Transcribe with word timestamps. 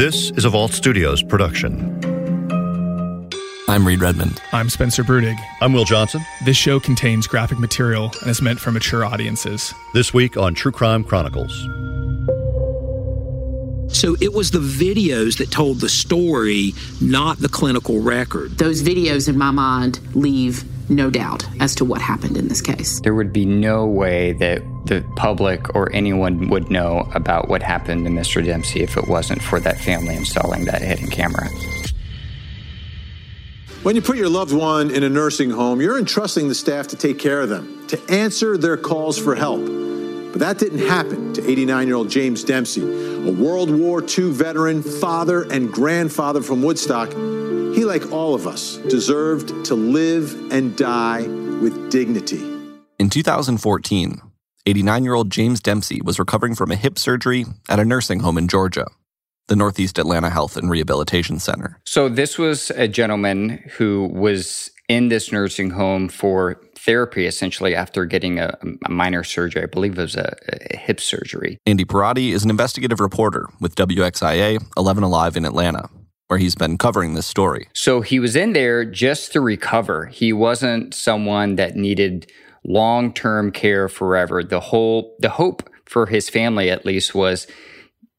This 0.00 0.30
is 0.30 0.46
a 0.46 0.48
Vault 0.48 0.72
Studios 0.72 1.22
production. 1.22 2.00
I'm 3.68 3.86
Reed 3.86 4.00
Redmond. 4.00 4.40
I'm 4.50 4.70
Spencer 4.70 5.04
Brudig. 5.04 5.36
I'm 5.60 5.74
Will 5.74 5.84
Johnson. 5.84 6.22
This 6.46 6.56
show 6.56 6.80
contains 6.80 7.26
graphic 7.26 7.58
material 7.58 8.10
and 8.22 8.30
is 8.30 8.40
meant 8.40 8.58
for 8.60 8.70
mature 8.70 9.04
audiences. 9.04 9.74
This 9.92 10.14
week 10.14 10.38
on 10.38 10.54
True 10.54 10.72
Crime 10.72 11.04
Chronicles. 11.04 11.52
So 13.94 14.16
it 14.22 14.32
was 14.32 14.52
the 14.52 14.58
videos 14.58 15.36
that 15.36 15.50
told 15.50 15.80
the 15.80 15.90
story, 15.90 16.72
not 17.02 17.36
the 17.36 17.50
clinical 17.50 18.00
record. 18.00 18.56
Those 18.56 18.82
videos, 18.82 19.28
in 19.28 19.36
my 19.36 19.50
mind, 19.50 20.00
leave 20.14 20.64
no 20.88 21.10
doubt 21.10 21.46
as 21.60 21.74
to 21.74 21.84
what 21.84 22.00
happened 22.00 22.38
in 22.38 22.48
this 22.48 22.62
case. 22.62 23.02
There 23.02 23.14
would 23.14 23.34
be 23.34 23.44
no 23.44 23.84
way 23.84 24.32
that 24.32 24.62
the 24.84 25.04
public 25.16 25.74
or 25.74 25.92
anyone 25.92 26.48
would 26.48 26.70
know 26.70 27.08
about 27.14 27.48
what 27.48 27.62
happened 27.62 28.04
to 28.04 28.10
Mr. 28.10 28.44
Dempsey 28.44 28.80
if 28.80 28.96
it 28.96 29.06
wasn't 29.06 29.42
for 29.42 29.60
that 29.60 29.78
family 29.78 30.16
installing 30.16 30.64
that 30.64 30.82
hidden 30.82 31.08
camera. 31.08 31.48
When 33.82 33.96
you 33.96 34.02
put 34.02 34.18
your 34.18 34.28
loved 34.28 34.52
one 34.52 34.90
in 34.90 35.04
a 35.04 35.08
nursing 35.08 35.48
home, 35.48 35.80
you're 35.80 35.98
entrusting 35.98 36.48
the 36.48 36.54
staff 36.54 36.88
to 36.88 36.96
take 36.96 37.18
care 37.18 37.40
of 37.40 37.48
them, 37.48 37.86
to 37.88 37.98
answer 38.10 38.58
their 38.58 38.76
calls 38.76 39.18
for 39.18 39.34
help. 39.34 39.64
But 40.32 40.40
that 40.40 40.58
didn't 40.58 40.86
happen 40.86 41.32
to 41.32 41.50
89 41.50 41.86
year 41.86 41.96
old 41.96 42.10
James 42.10 42.44
Dempsey, 42.44 42.82
a 42.82 43.32
World 43.32 43.70
War 43.70 44.02
II 44.02 44.32
veteran, 44.32 44.82
father, 44.82 45.42
and 45.50 45.72
grandfather 45.72 46.42
from 46.42 46.62
Woodstock. 46.62 47.10
He, 47.10 47.84
like 47.84 48.12
all 48.12 48.34
of 48.34 48.46
us, 48.46 48.76
deserved 48.88 49.64
to 49.64 49.74
live 49.74 50.52
and 50.52 50.76
die 50.76 51.22
with 51.22 51.90
dignity. 51.90 52.42
In 52.98 53.08
2014, 53.08 54.20
89 54.66 55.04
year 55.04 55.14
old 55.14 55.30
James 55.30 55.60
Dempsey 55.60 56.00
was 56.02 56.18
recovering 56.18 56.54
from 56.54 56.70
a 56.70 56.76
hip 56.76 56.98
surgery 56.98 57.46
at 57.68 57.80
a 57.80 57.84
nursing 57.84 58.20
home 58.20 58.38
in 58.38 58.48
Georgia 58.48 58.86
the 59.50 59.56
Northeast 59.56 59.98
Atlanta 59.98 60.30
Health 60.30 60.56
and 60.56 60.70
Rehabilitation 60.70 61.40
Center. 61.40 61.80
So, 61.84 62.08
this 62.08 62.38
was 62.38 62.70
a 62.70 62.86
gentleman 62.86 63.58
who 63.72 64.08
was 64.14 64.70
in 64.88 65.08
this 65.08 65.32
nursing 65.32 65.70
home 65.70 66.08
for 66.08 66.60
therapy 66.78 67.26
essentially 67.26 67.74
after 67.74 68.06
getting 68.06 68.38
a, 68.38 68.56
a 68.86 68.90
minor 68.90 69.22
surgery. 69.22 69.64
I 69.64 69.66
believe 69.66 69.98
it 69.98 70.02
was 70.02 70.16
a, 70.16 70.34
a, 70.70 70.76
hip 70.76 71.00
surgery. 71.00 71.58
Andy 71.66 71.84
Pierrotti 71.84 72.32
is 72.32 72.44
an 72.44 72.50
investigative 72.50 73.00
reporter 73.00 73.46
with 73.60 73.74
WXIA 73.74 74.64
11 74.76 75.02
Alive 75.02 75.36
in 75.36 75.44
Atlanta. 75.44 75.90
Where 76.28 76.38
he's 76.38 76.54
been 76.54 76.78
covering 76.78 77.14
this 77.14 77.26
story. 77.26 77.66
So 77.74 78.02
he 78.02 78.20
was 78.20 78.36
in 78.36 78.52
there 78.52 78.84
just 78.84 79.32
to 79.32 79.40
recover. 79.40 80.06
He 80.06 80.32
wasn't 80.32 80.94
someone 80.94 81.56
that 81.56 81.74
needed 81.74 82.30
long 82.64 83.12
term 83.12 83.50
care 83.52 83.88
forever. 83.88 84.42
The 84.42 84.60
whole, 84.60 85.16
the 85.20 85.30
hope 85.30 85.68
for 85.84 86.06
his 86.06 86.28
family 86.28 86.70
at 86.70 86.86
least 86.86 87.14
was 87.14 87.46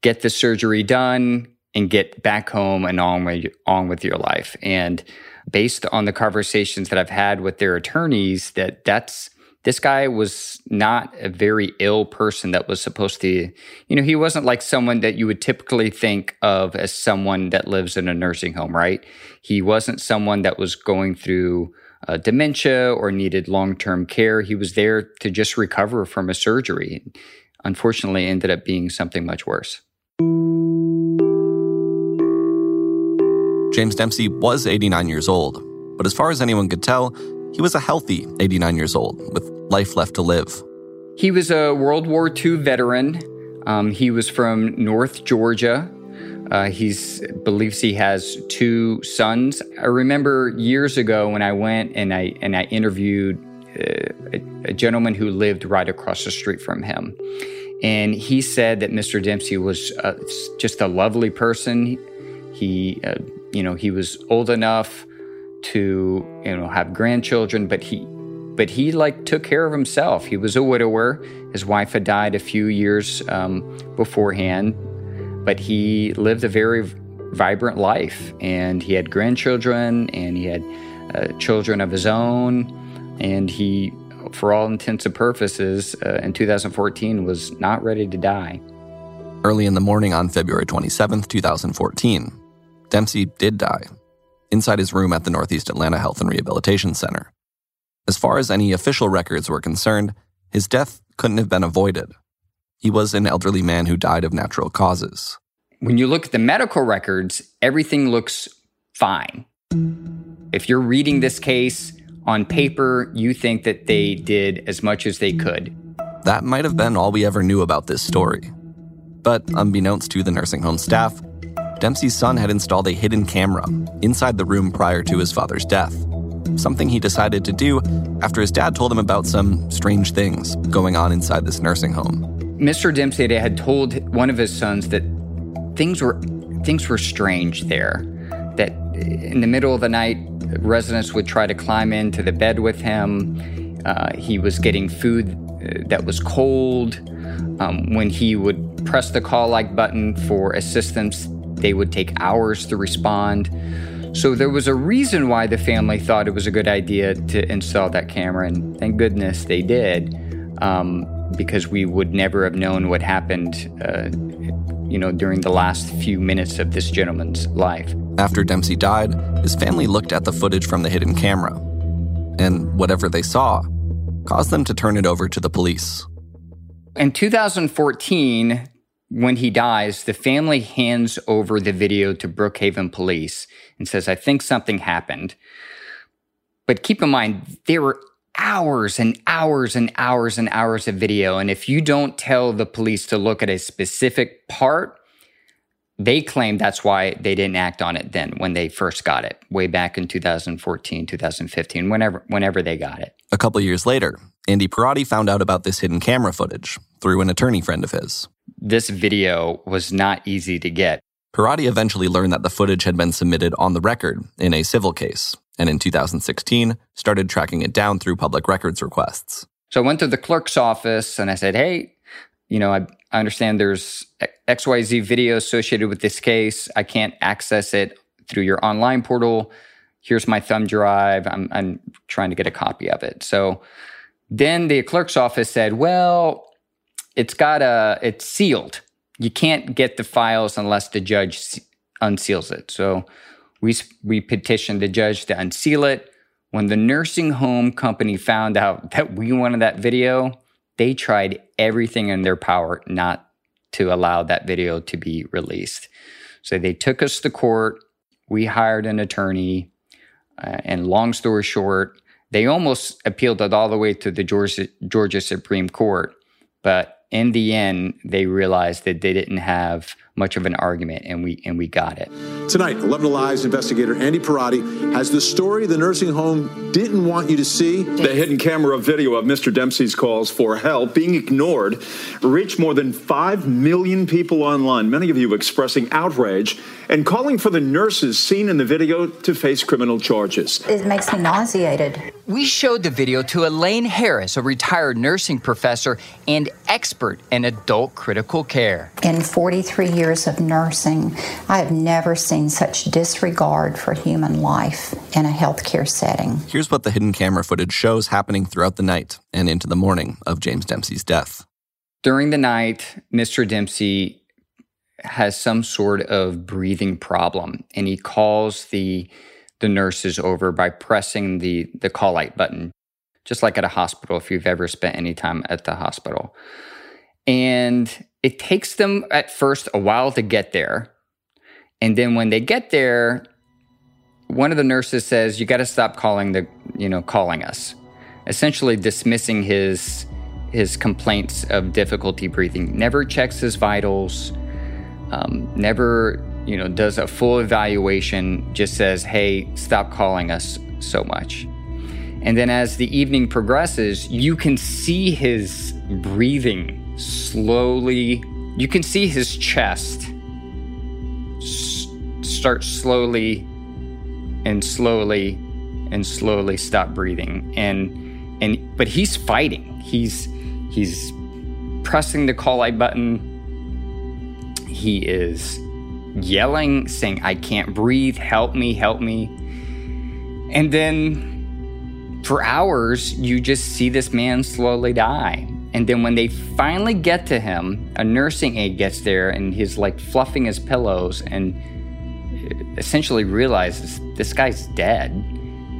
get 0.02 0.22
the 0.22 0.30
surgery 0.30 0.84
done 0.84 1.48
and 1.74 1.90
get 1.90 2.22
back 2.22 2.50
home 2.50 2.86
and 2.86 3.00
on 3.00 3.24
with, 3.24 3.46
on 3.66 3.88
with 3.88 4.04
your 4.04 4.18
life. 4.18 4.56
And 4.62 5.04
based 5.50 5.86
on 5.92 6.06
the 6.06 6.14
conversations 6.14 6.90
that 6.90 7.00
I've 7.00 7.10
had 7.10 7.42
with 7.42 7.60
their 7.60 7.76
attorneys, 7.76 8.52
that 8.52 8.84
that's 8.84 9.30
this 9.64 9.80
guy 9.80 10.08
was 10.08 10.60
not 10.70 11.14
a 11.20 11.30
very 11.30 11.72
ill 11.80 12.06
person 12.06 12.52
that 12.52 12.68
was 12.68 12.82
supposed 12.82 13.22
to, 13.22 13.52
you 13.88 13.96
know, 13.96 14.02
he 14.02 14.16
wasn't 14.16 14.46
like 14.46 14.62
someone 14.62 15.02
that 15.02 15.16
you 15.16 15.28
would 15.28 15.42
typically 15.42 15.92
think 15.92 16.36
of 16.42 16.76
as 16.76 16.92
someone 16.92 17.52
that 17.52 17.68
lives 17.68 17.96
in 17.96 18.08
a 18.08 18.14
nursing 18.14 18.54
home, 18.54 18.76
right? 18.76 19.06
He 19.42 19.62
wasn't 19.62 20.02
someone 20.02 20.42
that 20.42 20.58
was 20.58 20.76
going 20.76 21.14
through 21.14 21.74
uh, 22.08 22.18
dementia 22.18 22.94
or 22.94 23.12
needed 23.12 23.48
long 23.48 23.76
term 23.76 24.06
care. 24.06 24.42
He 24.42 24.56
was 24.56 24.74
there 24.74 25.04
to 25.20 25.30
just 25.30 25.58
recover 25.58 26.06
from 26.06 26.30
a 26.30 26.34
surgery. 26.34 27.04
Unfortunately, 27.64 28.26
ended 28.28 28.50
up 28.50 28.66
being 28.66 28.90
something 28.90 29.26
much 29.26 29.46
worse. 29.46 29.82
James 33.74 33.96
Dempsey 33.96 34.28
was 34.28 34.68
89 34.68 35.08
years 35.08 35.30
old, 35.30 35.64
but 35.98 36.06
as 36.06 36.14
far 36.14 36.30
as 36.30 36.42
anyone 36.42 36.68
could 36.68 36.84
tell, 36.84 37.16
he 37.54 37.62
was 37.62 37.74
a 37.76 37.80
healthy 37.80 38.26
89 38.40 38.76
years 38.76 38.96
old 38.96 39.18
with 39.34 39.50
life 39.70 39.96
left 39.96 40.16
to 40.16 40.22
live. 40.22 40.62
He 41.18 41.32
was 41.32 41.52
a 41.52 41.74
World 41.74 42.08
War 42.08 42.30
II 42.34 42.58
veteran. 42.58 43.20
Um, 43.68 43.92
he 43.92 44.12
was 44.12 44.28
from 44.28 44.76
North 44.84 45.24
Georgia. 45.24 45.90
Uh, 46.52 46.70
he 46.70 46.94
believes 47.44 47.80
he 47.80 47.94
has 47.94 48.38
two 48.50 49.02
sons. 49.04 49.62
I 49.82 49.86
remember 49.86 50.54
years 50.58 50.98
ago 50.98 51.30
when 51.30 51.42
I 51.42 51.54
went 51.54 51.94
and 51.96 52.14
I 52.14 52.34
and 52.42 52.58
I 52.58 52.64
interviewed 52.64 53.42
uh, 53.80 54.14
a, 54.34 54.70
a 54.72 54.74
gentleman 54.74 55.16
who 55.16 55.30
lived 55.30 55.64
right 55.64 55.88
across 55.88 56.26
the 56.26 56.32
street 56.32 56.62
from 56.62 56.84
him, 56.84 57.16
and 57.82 58.14
he 58.14 58.42
said 58.42 58.80
that 58.82 58.92
Mr. 58.92 59.22
Dempsey 59.24 59.58
was 59.58 59.92
uh, 60.04 60.14
just 60.60 60.82
a 60.82 60.88
lovely 60.88 61.30
person. 61.30 61.98
He, 62.54 63.00
uh, 63.04 63.16
you 63.52 63.64
know, 63.64 63.74
he 63.74 63.90
was 63.90 64.24
old 64.30 64.50
enough 64.50 65.08
to, 65.64 66.26
you 66.46 66.58
know, 66.58 66.68
have 66.68 66.94
grandchildren, 66.94 67.68
but 67.68 67.82
he, 67.82 68.06
but 68.56 68.70
he 68.70 68.92
like 68.92 69.26
took 69.26 69.44
care 69.44 69.66
of 69.66 69.72
himself. 69.72 70.26
He 70.26 70.38
was 70.38 70.56
a 70.56 70.62
widower. 70.62 71.24
His 71.54 71.66
wife 71.66 71.94
had 71.94 72.04
died 72.04 72.36
a 72.36 72.40
few 72.40 72.68
years 72.68 73.28
um, 73.30 73.78
beforehand, 73.96 74.76
but 75.44 75.60
he 75.60 76.14
lived 76.14 76.44
a 76.44 76.50
very 76.50 76.84
vibrant 77.34 77.78
life, 77.78 78.34
and 78.40 78.84
he 78.84 78.94
had 78.94 79.10
grandchildren, 79.10 80.10
and 80.12 80.38
he 80.38 80.46
had 80.46 80.64
uh, 81.16 81.28
children 81.40 81.82
of 81.82 81.92
his 81.92 82.06
own, 82.06 83.18
and 83.20 83.50
he 83.50 83.94
for 84.34 84.54
all 84.54 84.66
intents 84.66 85.06
and 85.06 85.16
purposes, 85.16 85.96
uh, 86.06 86.20
in 86.24 86.34
2014 86.34 87.26
was 87.26 87.52
not 87.60 87.84
ready 87.84 88.08
to 88.08 88.18
die. 88.18 88.62
Early 89.44 89.66
in 89.66 89.74
the 89.74 89.82
morning 89.82 90.14
on 90.14 90.30
February 90.30 90.66
27, 90.66 91.24
2014, 91.24 92.32
Dempsey 92.90 93.26
did 93.26 93.58
die 93.58 93.84
inside 94.52 94.80
his 94.80 94.94
room 94.94 95.14
at 95.14 95.24
the 95.24 95.32
Northeast 95.32 95.70
Atlanta 95.70 95.98
Health 95.98 96.22
and 96.22 96.30
Rehabilitation 96.30 96.94
Center. 96.94 97.32
As 98.08 98.18
far 98.18 98.38
as 98.38 98.52
any 98.52 98.72
official 98.74 99.10
records 99.10 99.50
were 99.50 99.62
concerned, 99.62 100.14
his 100.52 100.68
death 100.68 101.02
couldn't 101.18 101.38
have 101.38 101.50
been 101.50 101.64
avoided. 101.64 102.12
He 102.82 102.90
was 102.90 103.14
an 103.14 103.28
elderly 103.28 103.62
man 103.62 103.86
who 103.86 103.96
died 103.96 104.24
of 104.24 104.34
natural 104.34 104.72
causes. 104.72 105.38
When 105.82 106.00
you 106.00 106.08
look 106.08 106.26
at 106.26 106.32
the 106.32 106.40
medical 106.40 106.82
records, 106.82 107.42
everything 107.62 108.10
looks 108.10 108.50
fine. 108.96 109.46
If 110.52 110.68
you're 110.68 110.80
reading 110.80 111.20
this 111.20 111.38
case, 111.38 111.94
on 112.26 112.44
paper, 112.44 113.12
you 113.14 113.36
think 113.36 113.66
that 113.66 113.86
they 113.86 114.16
did 114.16 114.64
as 114.68 114.82
much 114.82 115.06
as 115.06 115.20
they 115.20 115.32
could. 115.32 115.76
That 116.24 116.44
might 116.44 116.66
have 116.66 116.76
been 116.76 116.98
all 116.98 117.12
we 117.12 117.24
ever 117.24 117.44
knew 117.44 117.62
about 117.62 117.86
this 117.86 118.02
story. 118.02 118.52
But 119.22 119.44
unbeknownst 119.56 120.10
to 120.12 120.24
the 120.24 120.32
nursing 120.32 120.64
home 120.64 120.80
staff, 120.80 121.22
Dempsey's 121.80 122.16
son 122.16 122.36
had 122.36 122.50
installed 122.50 122.88
a 122.88 122.92
hidden 122.92 123.26
camera 123.26 123.66
inside 124.02 124.40
the 124.40 124.46
room 124.46 124.72
prior 124.72 125.04
to 125.04 125.20
his 125.20 125.32
father's 125.32 125.66
death. 125.66 125.96
Something 126.56 126.90
he 126.90 127.00
decided 127.00 127.46
to 127.46 127.54
do 127.54 127.80
after 128.24 128.42
his 128.42 128.52
dad 128.52 128.76
told 128.76 128.92
him 128.92 129.00
about 129.00 129.28
some 129.28 129.70
strange 129.70 130.14
things 130.14 130.56
going 130.68 130.96
on 130.96 131.12
inside 131.12 131.46
this 131.46 131.60
nursing 131.60 131.94
home. 131.94 132.31
Mr. 132.62 132.94
Dempsey 132.94 133.28
had 133.34 133.58
told 133.58 134.08
one 134.14 134.30
of 134.30 134.38
his 134.38 134.56
sons 134.56 134.90
that 134.90 135.02
things 135.76 136.00
were 136.00 136.22
things 136.64 136.88
were 136.88 136.98
strange 136.98 137.64
there. 137.64 138.06
That 138.56 138.72
in 138.94 139.42
the 139.42 139.48
middle 139.48 139.74
of 139.74 139.82
the 139.82 139.90
night, 139.90 140.18
residents 140.60 141.12
would 141.14 141.26
try 141.26 141.48
to 141.48 141.56
climb 141.56 141.92
into 141.92 142.22
the 142.22 142.32
bed 142.32 142.60
with 142.60 142.80
him. 142.80 143.82
Uh, 143.84 144.16
he 144.16 144.38
was 144.38 144.60
getting 144.60 144.90
food 144.90 145.32
uh, 145.32 145.88
that 145.88 146.06
was 146.06 146.20
cold. 146.20 147.00
Um, 147.60 147.96
when 147.96 148.12
he 148.12 148.36
would 148.36 148.86
press 148.86 149.10
the 149.10 149.22
call 149.22 149.50
like 149.50 149.76
button 149.76 150.16
for 150.28 150.54
assistance, 150.54 151.28
they 151.56 151.74
would 151.74 151.92
take 151.92 152.14
hours 152.20 152.68
to 152.68 152.78
respond. 152.78 153.50
So 154.14 154.36
there 154.36 154.50
was 154.50 154.68
a 154.68 154.76
reason 154.76 155.30
why 155.30 155.48
the 155.48 155.58
family 155.58 155.98
thought 155.98 156.28
it 156.28 156.32
was 156.32 156.46
a 156.46 156.52
good 156.52 156.68
idea 156.68 157.16
to 157.16 157.52
install 157.52 157.90
that 157.90 158.08
camera, 158.08 158.48
and 158.48 158.78
thank 158.78 158.98
goodness 158.98 159.46
they 159.46 159.62
did, 159.62 160.14
um, 160.62 161.06
because 161.38 161.68
we 161.68 161.86
would 161.86 162.14
never 162.14 162.44
have 162.44 162.56
known 162.56 162.90
what 162.90 163.02
happened, 163.02 163.72
uh, 163.84 164.10
you 164.90 164.98
know, 164.98 165.12
during 165.12 165.42
the 165.42 165.52
last 165.52 165.90
few 165.96 166.20
minutes 166.20 166.60
of 166.60 166.72
this 166.72 166.92
gentleman's 166.92 167.48
life. 167.48 167.94
After 168.18 168.44
Dempsey 168.44 168.76
died, 168.76 169.14
his 169.40 169.56
family 169.56 169.88
looked 169.88 170.12
at 170.12 170.26
the 170.26 170.34
footage 170.34 170.68
from 170.68 170.84
the 170.84 170.90
hidden 170.90 171.16
camera, 171.16 171.56
and 172.40 172.78
whatever 172.78 173.10
they 173.10 173.22
saw 173.22 173.62
caused 174.26 174.52
them 174.52 174.64
to 174.66 174.74
turn 174.74 174.98
it 174.98 175.06
over 175.06 175.28
to 175.28 175.40
the 175.40 175.50
police. 175.50 176.06
In 176.96 177.12
2014, 177.12 178.70
when 179.10 179.36
he 179.38 179.50
dies, 179.50 180.04
the 180.04 180.14
family 180.14 180.62
hands 180.62 181.20
over 181.28 181.60
the 181.60 181.74
video 181.74 182.14
to 182.14 182.28
Brookhaven 182.28 182.92
police 182.92 183.48
and 183.78 183.88
says, 183.88 184.08
I 184.08 184.16
think 184.16 184.42
something 184.42 184.80
happened. 184.80 185.36
But 186.66 186.84
keep 186.84 187.02
in 187.02 187.10
mind, 187.10 187.58
there 187.68 187.82
were 187.82 188.00
hours 188.38 189.00
and 189.00 189.20
hours 189.28 189.76
and 189.76 189.92
hours 189.98 190.38
and 190.38 190.50
hours 190.50 190.88
of 190.88 190.96
video. 190.96 191.38
And 191.38 191.50
if 191.50 191.70
you 191.70 191.82
don't 191.82 192.18
tell 192.18 192.54
the 192.54 192.66
police 192.66 193.06
to 193.08 193.18
look 193.18 193.44
at 193.44 193.50
a 193.50 193.58
specific 193.58 194.48
part, 194.48 194.98
they 196.06 196.22
claim 196.22 196.58
that's 196.58 196.84
why 196.84 197.14
they 197.20 197.36
didn't 197.36 197.56
act 197.56 197.82
on 197.82 197.96
it 197.96 198.12
then 198.12 198.34
when 198.38 198.54
they 198.54 198.70
first 198.70 199.04
got 199.04 199.24
it, 199.24 199.42
way 199.50 199.68
back 199.68 199.98
in 199.98 200.08
2014, 200.08 201.06
2015, 201.06 201.90
whenever 201.90 202.24
whenever 202.28 202.62
they 202.62 202.78
got 202.78 203.00
it. 203.00 203.14
A 203.32 203.38
couple 203.38 203.62
years 203.62 203.86
later, 203.86 204.18
Andy 204.48 204.68
Pierrotti 204.68 205.06
found 205.06 205.30
out 205.30 205.42
about 205.42 205.64
this 205.64 205.80
hidden 205.80 206.00
camera 206.00 206.34
footage 206.34 206.80
through 207.02 207.22
an 207.22 207.30
attorney 207.30 207.62
friend 207.62 207.84
of 207.84 207.92
his. 207.92 208.28
This 208.58 208.90
video 208.90 209.62
was 209.66 209.94
not 209.94 210.22
easy 210.26 210.60
to 210.60 210.70
get. 210.70 211.00
Pierrotti 211.36 211.68
eventually 211.68 212.08
learned 212.08 212.34
that 212.34 212.44
the 212.44 212.50
footage 212.50 212.84
had 212.84 212.98
been 212.98 213.12
submitted 213.12 213.54
on 213.58 213.74
the 213.74 213.80
record 213.80 214.24
in 214.38 214.54
a 214.54 214.64
civil 214.64 214.92
case, 214.92 215.38
and 215.58 215.70
in 215.70 215.80
2016 215.80 216.78
started 216.96 217.30
tracking 217.30 217.62
it 217.62 217.74
down 217.74 218.00
through 218.00 218.16
public 218.16 218.48
records 218.48 218.82
requests. 218.82 219.46
So 219.70 219.82
I 219.82 219.86
went 219.86 220.00
to 220.00 220.08
the 220.08 220.18
clerk's 220.18 220.58
office 220.58 221.18
and 221.20 221.32
I 221.32 221.36
said, 221.36 221.56
hey, 221.56 221.96
you 222.50 222.60
know, 222.60 222.74
I, 222.74 222.86
I 223.12 223.20
understand 223.20 223.60
there's 223.60 224.06
XYZ 224.48 225.04
video 225.04 225.38
associated 225.38 225.88
with 225.88 226.02
this 226.02 226.20
case. 226.20 226.70
I 226.76 226.84
can't 226.84 227.14
access 227.22 227.74
it 227.74 227.98
through 228.28 228.44
your 228.44 228.64
online 228.64 229.02
portal. 229.02 229.52
Here's 230.02 230.28
my 230.28 230.40
thumb 230.40 230.68
drive. 230.68 231.28
I'm, 231.28 231.48
I'm 231.52 231.80
trying 232.08 232.30
to 232.32 232.36
get 232.36 232.48
a 232.48 232.52
copy 232.52 232.90
of 232.90 233.04
it. 233.04 233.24
So 233.24 233.62
then 234.30 234.68
the 234.68 234.84
clerk's 234.84 235.16
office 235.16 235.50
said, 235.50 235.74
well, 235.74 236.50
it's 237.16 237.34
got 237.34 237.62
a, 237.62 238.00
it's 238.02 238.26
sealed. 238.26 238.82
You 239.20 239.30
can't 239.30 239.76
get 239.76 239.98
the 239.98 240.04
files 240.04 240.58
unless 240.58 240.90
the 240.90 241.02
judge 241.02 241.60
unseals 242.02 242.52
it. 242.52 242.72
So 242.72 243.06
we, 243.62 243.76
we 244.04 244.20
petitioned 244.20 244.82
the 244.82 244.88
judge 244.88 245.26
to 245.26 245.40
unseal 245.40 245.84
it. 245.84 246.12
When 246.50 246.68
the 246.68 246.76
nursing 246.76 247.32
home 247.32 247.72
company 247.72 248.18
found 248.18 248.58
out 248.58 248.92
that 248.96 249.14
we 249.14 249.32
wanted 249.32 249.62
that 249.62 249.80
video, 249.80 250.40
they 250.78 250.94
tried 250.94 251.42
everything 251.58 252.10
in 252.10 252.24
their 252.24 252.36
power 252.36 252.82
not 252.88 253.28
to 253.74 253.94
allow 253.94 254.24
that 254.24 254.48
video 254.48 254.80
to 254.80 254.98
be 254.98 255.26
released. 255.32 255.88
So 256.42 256.58
they 256.58 256.74
took 256.74 257.02
us 257.02 257.20
to 257.22 257.30
court. 257.30 257.80
We 258.30 258.46
hired 258.46 258.86
an 258.86 259.00
attorney. 259.00 259.72
Uh, 260.38 260.58
and 260.64 260.88
long 260.88 261.14
story 261.14 261.44
short, 261.44 262.02
they 262.32 262.48
almost 262.48 263.00
appealed 263.06 263.42
it 263.42 263.54
all 263.54 263.70
the 263.70 263.78
way 263.78 263.94
to 263.94 264.10
the 264.10 264.24
Georgia, 264.24 264.68
Georgia 264.88 265.22
Supreme 265.22 265.70
Court. 265.70 266.16
But 266.64 266.98
in 267.12 267.34
the 267.34 267.54
end, 267.54 268.00
they 268.04 268.26
realized 268.26 268.86
that 268.86 269.02
they 269.02 269.14
didn't 269.14 269.38
have 269.38 269.96
much 270.16 270.36
of 270.36 270.46
an 270.46 270.56
argument, 270.56 271.04
and 271.06 271.24
we 271.24 271.42
and 271.46 271.58
we 271.58 271.68
got 271.68 271.98
it. 271.98 272.12
Tonight, 272.50 272.78
11 272.78 273.06
Alive's 273.06 273.46
investigator 273.46 273.96
Andy 273.96 274.20
Pierrotti 274.20 274.94
has 274.94 275.10
the 275.10 275.22
story 275.22 275.66
the 275.66 275.78
nursing 275.78 276.12
home 276.12 276.72
didn't 276.74 277.06
want 277.06 277.30
you 277.30 277.38
to 277.38 277.46
see. 277.46 277.84
The 277.84 278.14
hidden 278.14 278.38
camera 278.38 278.78
video 278.78 279.14
of 279.16 279.26
Mr. 279.26 279.54
Dempsey's 279.54 279.96
calls 279.96 280.30
for 280.30 280.58
help 280.58 280.94
being 280.94 281.16
ignored 281.16 281.82
reached 282.22 282.60
more 282.60 282.74
than 282.74 282.92
5 282.92 283.48
million 283.48 284.06
people 284.06 284.44
online, 284.44 284.90
many 284.90 285.10
of 285.10 285.18
you 285.18 285.34
expressing 285.34 285.90
outrage 285.92 286.60
and 286.90 287.06
calling 287.06 287.38
for 287.38 287.50
the 287.50 287.62
nurses 287.62 288.20
seen 288.20 288.50
in 288.50 288.58
the 288.58 288.66
video 288.66 289.08
to 289.08 289.34
face 289.34 289.64
criminal 289.64 289.98
charges. 289.98 290.60
It 290.68 290.86
makes 290.86 291.12
me 291.14 291.20
nauseated. 291.20 292.14
We 292.28 292.46
showed 292.46 292.84
the 292.84 292.90
video 292.90 293.24
to 293.24 293.46
Elaine 293.46 293.86
Harris, 293.86 294.36
a 294.36 294.42
retired 294.42 294.98
nursing 294.98 295.40
professor 295.40 295.98
and 296.28 296.50
expert 296.68 297.20
in 297.32 297.46
adult 297.46 297.96
critical 297.96 298.44
care. 298.44 298.92
In 299.04 299.22
43 299.22 299.90
years, 299.90 300.01
years 300.02 300.26
of 300.26 300.40
nursing, 300.40 301.16
I 301.48 301.60
have 301.60 301.72
never 301.72 302.16
seen 302.16 302.50
such 302.50 302.86
disregard 302.86 303.78
for 303.78 303.94
human 303.94 304.42
life 304.42 304.94
in 305.16 305.28
a 305.28 305.32
healthcare 305.32 305.88
setting. 305.88 306.38
Here's 306.48 306.72
what 306.72 306.82
the 306.82 306.90
hidden 306.90 307.14
camera 307.14 307.44
footage 307.44 307.72
shows 307.72 308.08
happening 308.08 308.48
throughout 308.48 308.78
the 308.78 308.84
night 308.84 309.20
and 309.32 309.48
into 309.48 309.68
the 309.68 309.76
morning 309.76 310.18
of 310.26 310.40
James 310.40 310.66
Dempsey's 310.66 311.04
death. 311.04 311.46
During 312.02 312.32
the 312.32 312.40
night, 312.40 312.98
Mr. 313.14 313.48
Dempsey 313.48 314.24
has 315.04 315.40
some 315.40 315.62
sort 315.62 316.02
of 316.02 316.48
breathing 316.48 316.98
problem 316.98 317.64
and 317.76 317.88
he 317.88 317.98
calls 317.98 318.66
the 318.66 319.10
the 319.60 319.70
nurses 319.70 320.18
over 320.18 320.52
by 320.52 320.70
pressing 320.70 321.40
the 321.40 321.70
the 321.80 321.90
call 321.90 322.14
light 322.14 322.38
button 322.38 322.72
just 323.26 323.42
like 323.42 323.58
at 323.58 323.64
a 323.64 323.68
hospital 323.68 324.18
if 324.18 324.30
you've 324.30 324.46
ever 324.46 324.68
spent 324.68 324.96
any 324.96 325.16
time 325.16 325.44
at 325.50 325.64
the 325.66 325.74
hospital 325.74 326.36
and 327.26 328.06
it 328.24 328.38
takes 328.38 328.76
them 328.76 329.06
at 329.12 329.32
first 329.32 329.68
a 329.74 329.80
while 329.80 330.12
to 330.12 330.22
get 330.22 330.52
there. 330.52 330.92
And 331.82 331.98
then 331.98 332.16
when 332.16 332.30
they 332.30 332.40
get 332.40 332.70
there, 332.70 333.24
one 334.28 334.52
of 334.52 334.58
the 334.58 334.64
nurses 334.64 335.06
says, 335.06 335.40
"You 335.40 335.46
got 335.46 335.58
to 335.58 335.66
stop 335.66 335.98
calling 335.98 336.32
the, 336.32 336.48
you 336.78 336.88
know, 336.88 337.02
calling 337.02 337.44
us." 337.44 337.76
Essentially 338.28 338.76
dismissing 338.76 339.44
his 339.44 340.06
his 340.52 340.78
complaints 340.78 341.46
of 341.46 341.74
difficulty 341.74 342.28
breathing. 342.28 342.78
Never 342.78 343.04
checks 343.06 343.40
his 343.40 343.56
vitals. 343.56 344.34
Um, 345.12 345.52
never, 345.56 346.24
you 346.46 346.58
know, 346.58 346.68
does 346.68 346.98
a 346.98 347.08
full 347.08 347.40
evaluation. 347.40 348.54
Just 348.54 348.76
says, 348.76 349.04
"Hey, 349.04 349.48
stop 349.56 349.92
calling 349.92 350.30
us 350.30 350.60
so 350.80 351.04
much." 351.04 351.48
And 352.22 352.38
then 352.38 352.52
as 352.52 352.78
the 352.78 352.96
evening 352.96 353.28
progresses, 353.28 354.08
you 354.10 354.36
can 354.36 354.56
see 354.56 355.10
his 355.10 355.74
breathing 355.90 356.81
slowly, 357.04 358.24
you 358.58 358.68
can 358.68 358.84
see 358.84 359.08
his 359.08 359.36
chest 359.38 360.08
s- 361.38 361.88
start 362.22 362.64
slowly 362.64 363.40
and 364.46 364.64
slowly 364.64 365.34
and 365.92 366.06
slowly 366.06 366.58
stop 366.58 366.94
breathing. 366.94 367.54
And 367.58 368.44
and 368.44 368.78
but 368.78 368.88
he's 368.88 369.16
fighting. 369.16 369.80
He's 369.82 370.28
he's 370.72 371.12
pressing 371.84 372.26
the 372.26 372.34
call 372.34 372.58
light 372.58 372.78
button. 372.78 373.28
He 374.68 375.00
is 375.00 375.60
yelling, 376.16 376.88
saying, 376.88 377.22
I 377.24 377.36
can't 377.36 377.74
breathe, 377.74 378.18
help 378.18 378.56
me, 378.56 378.74
help 378.74 379.00
me. 379.02 379.26
And 380.52 380.72
then 380.72 382.22
for 382.26 382.44
hours, 382.44 383.14
you 383.14 383.40
just 383.40 383.66
see 383.66 383.90
this 383.90 384.12
man 384.12 384.44
slowly 384.44 384.94
die. 384.94 385.51
And 385.74 385.88
then 385.88 386.04
when 386.04 386.16
they 386.16 386.28
finally 386.28 386.94
get 386.94 387.26
to 387.28 387.40
him, 387.40 387.94
a 387.96 388.04
nursing 388.04 388.58
aide 388.58 388.78
gets 388.78 389.02
there 389.02 389.30
and 389.30 389.54
he's 389.54 389.78
like 389.78 390.00
fluffing 390.00 390.46
his 390.46 390.60
pillows 390.60 391.22
and 391.22 391.56
essentially 392.78 393.24
realizes 393.24 394.00
this 394.16 394.34
guy's 394.34 394.68
dead. 394.68 395.12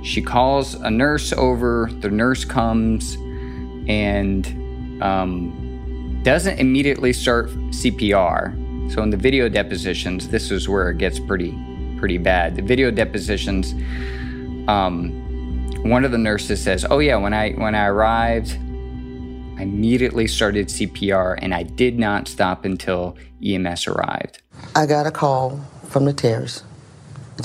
She 0.04 0.22
calls 0.22 0.76
a 0.76 0.90
nurse 0.90 1.34
over, 1.34 1.90
the 2.00 2.10
nurse 2.10 2.46
comes 2.46 3.16
and 3.88 5.02
um, 5.04 6.22
doesn't 6.24 6.60
immediately 6.60 7.14
start 7.14 7.50
CPR. 7.50 8.94
So 8.94 9.04
in 9.04 9.10
the 9.10 9.18
video 9.18 9.50
depositions, 9.50 10.30
this 10.30 10.52
is 10.52 10.68
where 10.68 10.90
it 10.90 10.98
gets 10.98 11.20
pretty 11.20 11.58
pretty 11.98 12.18
bad. 12.18 12.56
The 12.56 12.64
video 12.64 12.90
depositions, 12.90 13.74
um, 14.68 15.12
one 15.84 16.04
of 16.04 16.12
the 16.12 16.18
nurses 16.18 16.62
says, 16.62 16.84
"Oh 16.90 17.00
yeah, 17.00 17.16
when 17.16 17.34
I 17.34 17.52
when 17.52 17.76
I 17.76 17.86
arrived, 17.86 18.58
I 19.62 19.66
immediately 19.66 20.26
started 20.26 20.70
CPR 20.70 21.38
and 21.40 21.54
I 21.54 21.62
did 21.62 22.00
not 22.00 22.28
stop 22.28 22.66
until 22.66 23.16
EMS 23.46 23.86
arrived. 23.86 24.42
I 24.76 24.88
got 24.88 25.06
a 25.06 25.12
call 25.12 25.64
from 25.88 26.06
the 26.06 26.14
terrace. 26.14 26.64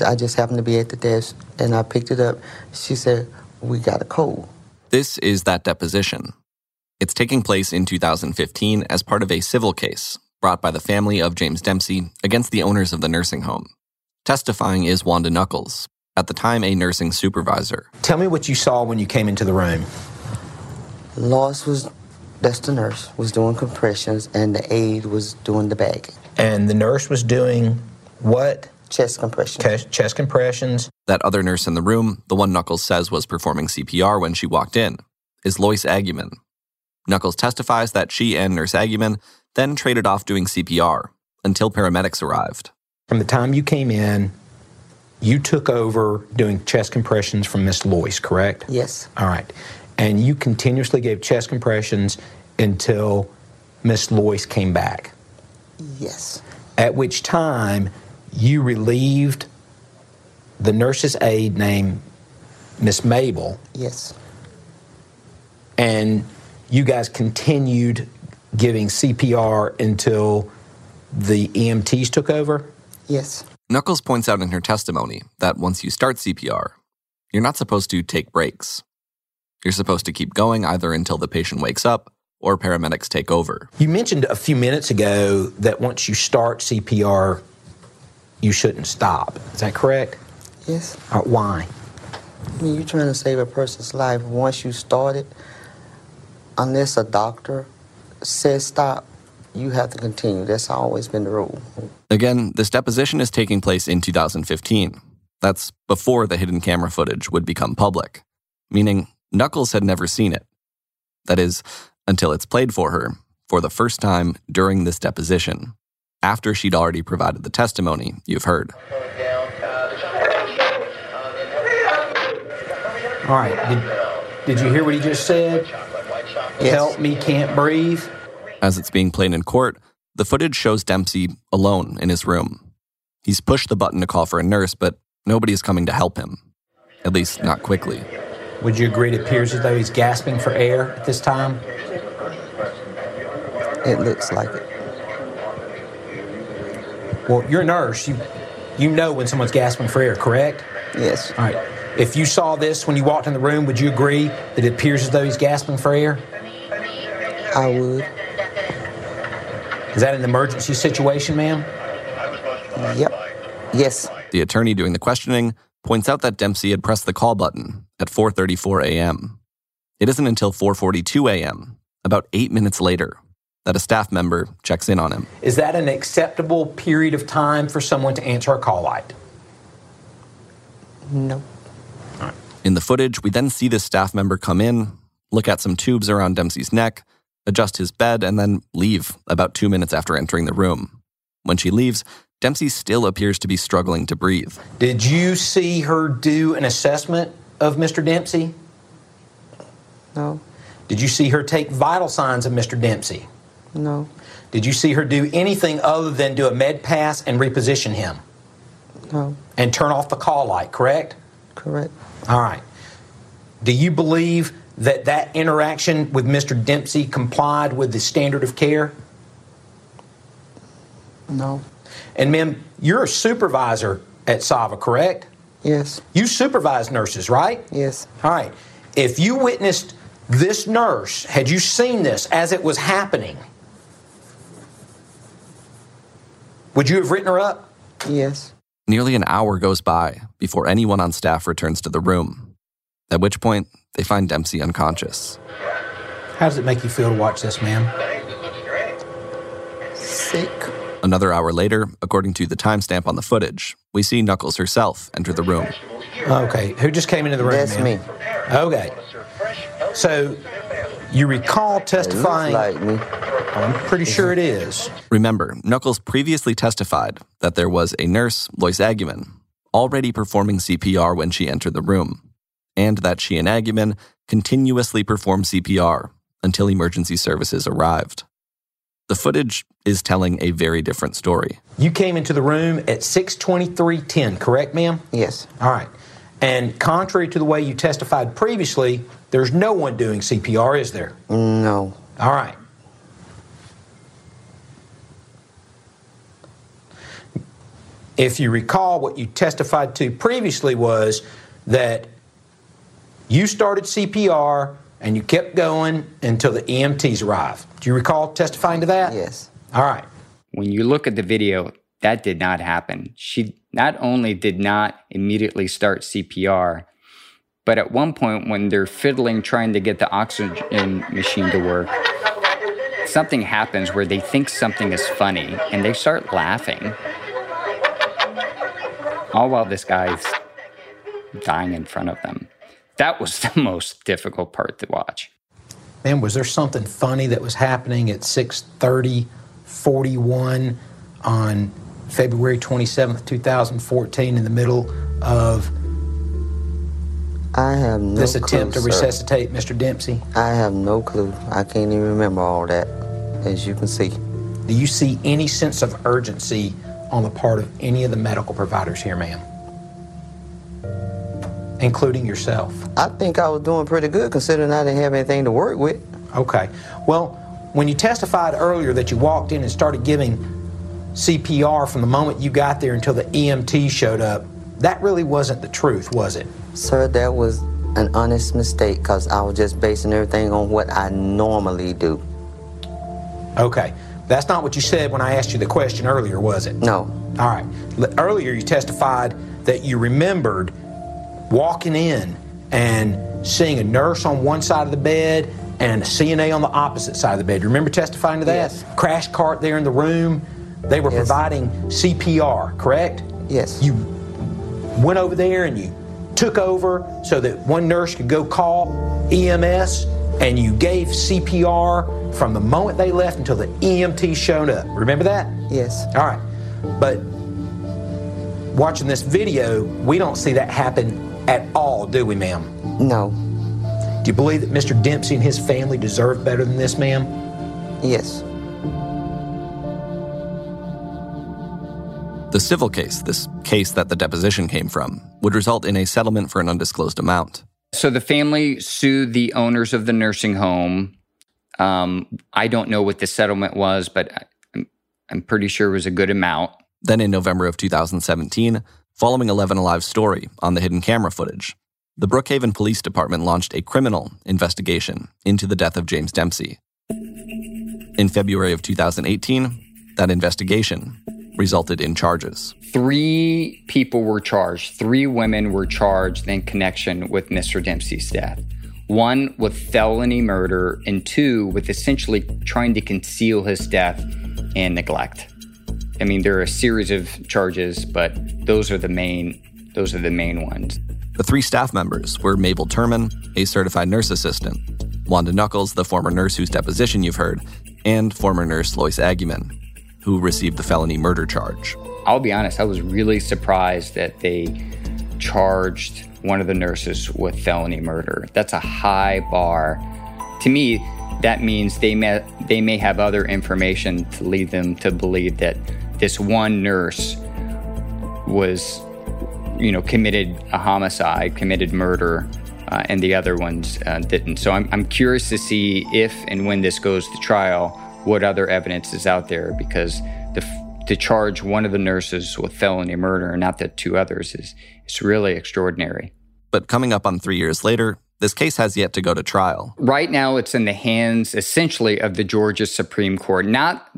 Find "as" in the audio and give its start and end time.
8.89-9.03, 128.63-128.79, 139.55-139.63, 155.03-155.11, 232.27-232.53, 353.45-353.67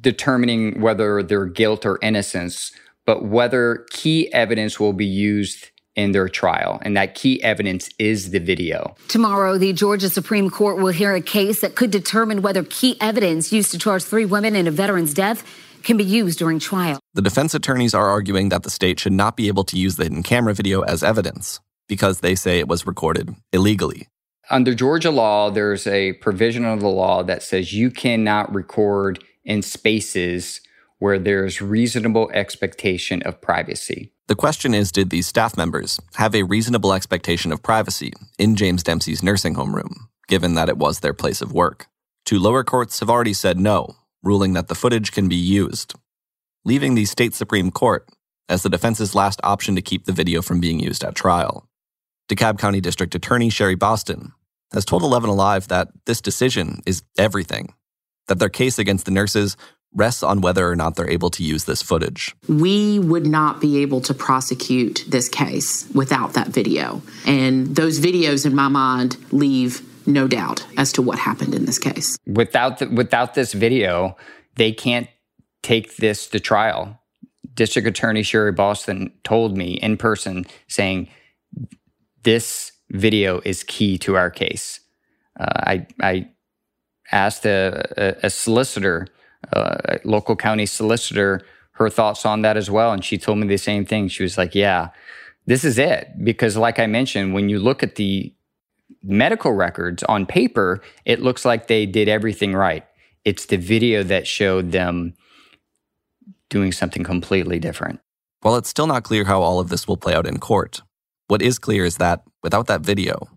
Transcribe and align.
determining 0.00 0.80
whether 0.80 1.22
their 1.22 1.46
guilt 1.46 1.84
or 1.86 1.98
innocence, 2.02 2.72
but 3.06 3.24
whether 3.24 3.86
key 3.90 4.32
evidence 4.32 4.80
will 4.80 4.92
be 4.92 5.06
used 5.06 5.70
in 5.96 6.12
their 6.12 6.28
trial. 6.28 6.80
And 6.82 6.96
that 6.96 7.14
key 7.14 7.42
evidence 7.42 7.88
is 7.98 8.30
the 8.30 8.40
video. 8.40 8.96
Tomorrow, 9.08 9.58
the 9.58 9.72
Georgia 9.72 10.08
Supreme 10.08 10.50
Court 10.50 10.78
will 10.78 10.92
hear 10.92 11.14
a 11.14 11.20
case 11.20 11.60
that 11.60 11.76
could 11.76 11.90
determine 11.90 12.42
whether 12.42 12.64
key 12.64 12.96
evidence 13.00 13.52
used 13.52 13.70
to 13.72 13.78
charge 13.78 14.02
three 14.02 14.24
women 14.24 14.56
in 14.56 14.66
a 14.66 14.70
veteran's 14.70 15.14
death 15.14 15.44
can 15.84 15.96
be 15.96 16.04
used 16.04 16.38
during 16.38 16.58
trial. 16.58 16.98
The 17.12 17.22
defense 17.22 17.54
attorneys 17.54 17.94
are 17.94 18.08
arguing 18.08 18.48
that 18.48 18.62
the 18.62 18.70
state 18.70 18.98
should 18.98 19.12
not 19.12 19.36
be 19.36 19.48
able 19.48 19.64
to 19.64 19.78
use 19.78 19.96
the 19.96 20.04
hidden 20.04 20.22
camera 20.22 20.54
video 20.54 20.80
as 20.82 21.04
evidence 21.04 21.60
because 21.88 22.20
they 22.20 22.34
say 22.34 22.58
it 22.58 22.68
was 22.68 22.86
recorded 22.86 23.34
illegally. 23.52 24.08
Under 24.50 24.74
Georgia 24.74 25.10
law, 25.10 25.50
there's 25.50 25.86
a 25.86 26.14
provision 26.14 26.64
of 26.64 26.80
the 26.80 26.88
law 26.88 27.22
that 27.22 27.42
says 27.42 27.72
you 27.72 27.90
cannot 27.90 28.52
record 28.54 29.22
in 29.44 29.62
spaces 29.62 30.60
where 30.98 31.18
there's 31.18 31.60
reasonable 31.60 32.30
expectation 32.32 33.22
of 33.22 33.40
privacy. 33.40 34.12
The 34.26 34.34
question 34.34 34.74
is 34.74 34.90
Did 34.90 35.10
these 35.10 35.26
staff 35.26 35.56
members 35.56 36.00
have 36.14 36.34
a 36.34 36.44
reasonable 36.44 36.92
expectation 36.92 37.52
of 37.52 37.62
privacy 37.62 38.12
in 38.38 38.56
James 38.56 38.82
Dempsey's 38.82 39.22
nursing 39.22 39.54
home 39.54 39.74
room, 39.74 40.08
given 40.28 40.54
that 40.54 40.68
it 40.68 40.78
was 40.78 41.00
their 41.00 41.14
place 41.14 41.42
of 41.42 41.52
work? 41.52 41.88
Two 42.24 42.38
lower 42.38 42.64
courts 42.64 43.00
have 43.00 43.10
already 43.10 43.34
said 43.34 43.58
no, 43.58 43.96
ruling 44.22 44.54
that 44.54 44.68
the 44.68 44.74
footage 44.74 45.12
can 45.12 45.28
be 45.28 45.36
used, 45.36 45.94
leaving 46.64 46.94
the 46.94 47.04
state 47.04 47.34
Supreme 47.34 47.70
Court 47.70 48.08
as 48.48 48.62
the 48.62 48.70
defense's 48.70 49.14
last 49.14 49.40
option 49.42 49.74
to 49.74 49.82
keep 49.82 50.04
the 50.04 50.12
video 50.12 50.40
from 50.40 50.60
being 50.60 50.80
used 50.80 51.04
at 51.04 51.14
trial. 51.14 51.68
DeKalb 52.28 52.58
County 52.58 52.80
District 52.80 53.14
Attorney 53.14 53.50
Sherry 53.50 53.74
Boston 53.74 54.32
has 54.72 54.84
told 54.84 55.02
11 55.02 55.28
Alive 55.28 55.68
that 55.68 55.88
this 56.06 56.22
decision 56.22 56.80
is 56.86 57.02
everything, 57.18 57.74
that 58.28 58.38
their 58.38 58.48
case 58.48 58.78
against 58.78 59.04
the 59.04 59.10
nurses 59.10 59.56
rests 59.94 60.22
on 60.22 60.40
whether 60.40 60.68
or 60.68 60.74
not 60.74 60.96
they're 60.96 61.08
able 61.08 61.30
to 61.30 61.44
use 61.44 61.64
this 61.64 61.80
footage. 61.80 62.34
We 62.48 62.98
would 62.98 63.26
not 63.26 63.60
be 63.60 63.80
able 63.82 64.00
to 64.02 64.14
prosecute 64.14 65.04
this 65.08 65.28
case 65.28 65.88
without 65.94 66.32
that 66.32 66.48
video. 66.48 67.02
And 67.26 67.76
those 67.76 68.00
videos, 68.00 68.44
in 68.44 68.54
my 68.54 68.68
mind, 68.68 69.16
leave 69.32 69.82
no 70.06 70.26
doubt 70.26 70.66
as 70.76 70.92
to 70.94 71.02
what 71.02 71.18
happened 71.18 71.54
in 71.54 71.64
this 71.64 71.78
case. 71.78 72.18
Without 72.26 72.78
the, 72.78 72.88
without 72.88 73.34
this 73.34 73.52
video, 73.52 74.16
they 74.56 74.72
can't 74.72 75.08
take 75.62 75.96
this 75.96 76.26
to 76.28 76.40
trial. 76.40 77.00
District 77.54 77.86
Attorney 77.86 78.22
Sherry 78.22 78.52
Boston 78.52 79.12
told 79.22 79.56
me 79.56 79.74
in 79.74 79.96
person 79.96 80.44
saying 80.68 81.08
this 82.24 82.72
video 82.90 83.40
is 83.44 83.62
key 83.62 83.96
to 83.98 84.16
our 84.16 84.30
case. 84.30 84.80
Uh, 85.38 85.46
I 85.46 85.86
I 86.00 86.30
asked 87.14 87.46
a, 87.46 88.16
a, 88.26 88.28
solicitor, 88.28 89.06
uh, 89.52 89.76
a 89.84 90.00
local 90.04 90.36
county 90.36 90.66
solicitor, 90.66 91.40
her 91.72 91.88
thoughts 91.88 92.26
on 92.26 92.42
that 92.42 92.56
as 92.56 92.70
well, 92.70 92.92
and 92.92 93.04
she 93.04 93.16
told 93.16 93.38
me 93.38 93.46
the 93.46 93.56
same 93.56 93.86
thing. 93.86 94.08
She 94.08 94.22
was 94.22 94.36
like, 94.36 94.54
"Yeah, 94.54 94.90
this 95.46 95.64
is 95.64 95.78
it," 95.78 96.08
because 96.22 96.56
like 96.56 96.78
I 96.78 96.86
mentioned, 96.86 97.34
when 97.34 97.48
you 97.48 97.58
look 97.58 97.82
at 97.82 97.94
the 97.96 98.34
medical 99.02 99.52
records 99.52 100.02
on 100.04 100.26
paper, 100.26 100.80
it 101.04 101.20
looks 101.20 101.44
like 101.44 101.66
they 101.66 101.86
did 101.86 102.08
everything 102.08 102.52
right. 102.54 102.84
It's 103.24 103.46
the 103.46 103.56
video 103.56 104.02
that 104.02 104.26
showed 104.26 104.72
them 104.72 105.14
doing 106.50 106.72
something 106.72 107.02
completely 107.02 107.58
different. 107.58 108.00
While 108.40 108.56
it's 108.56 108.68
still 108.68 108.86
not 108.86 109.04
clear 109.04 109.24
how 109.24 109.40
all 109.40 109.58
of 109.58 109.68
this 109.68 109.88
will 109.88 109.96
play 109.96 110.14
out 110.14 110.26
in 110.26 110.38
court, 110.38 110.82
what 111.28 111.42
is 111.42 111.58
clear 111.58 111.84
is 111.84 111.96
that 111.96 112.22
without 112.42 112.66
that 112.66 112.82
video, 112.82 113.28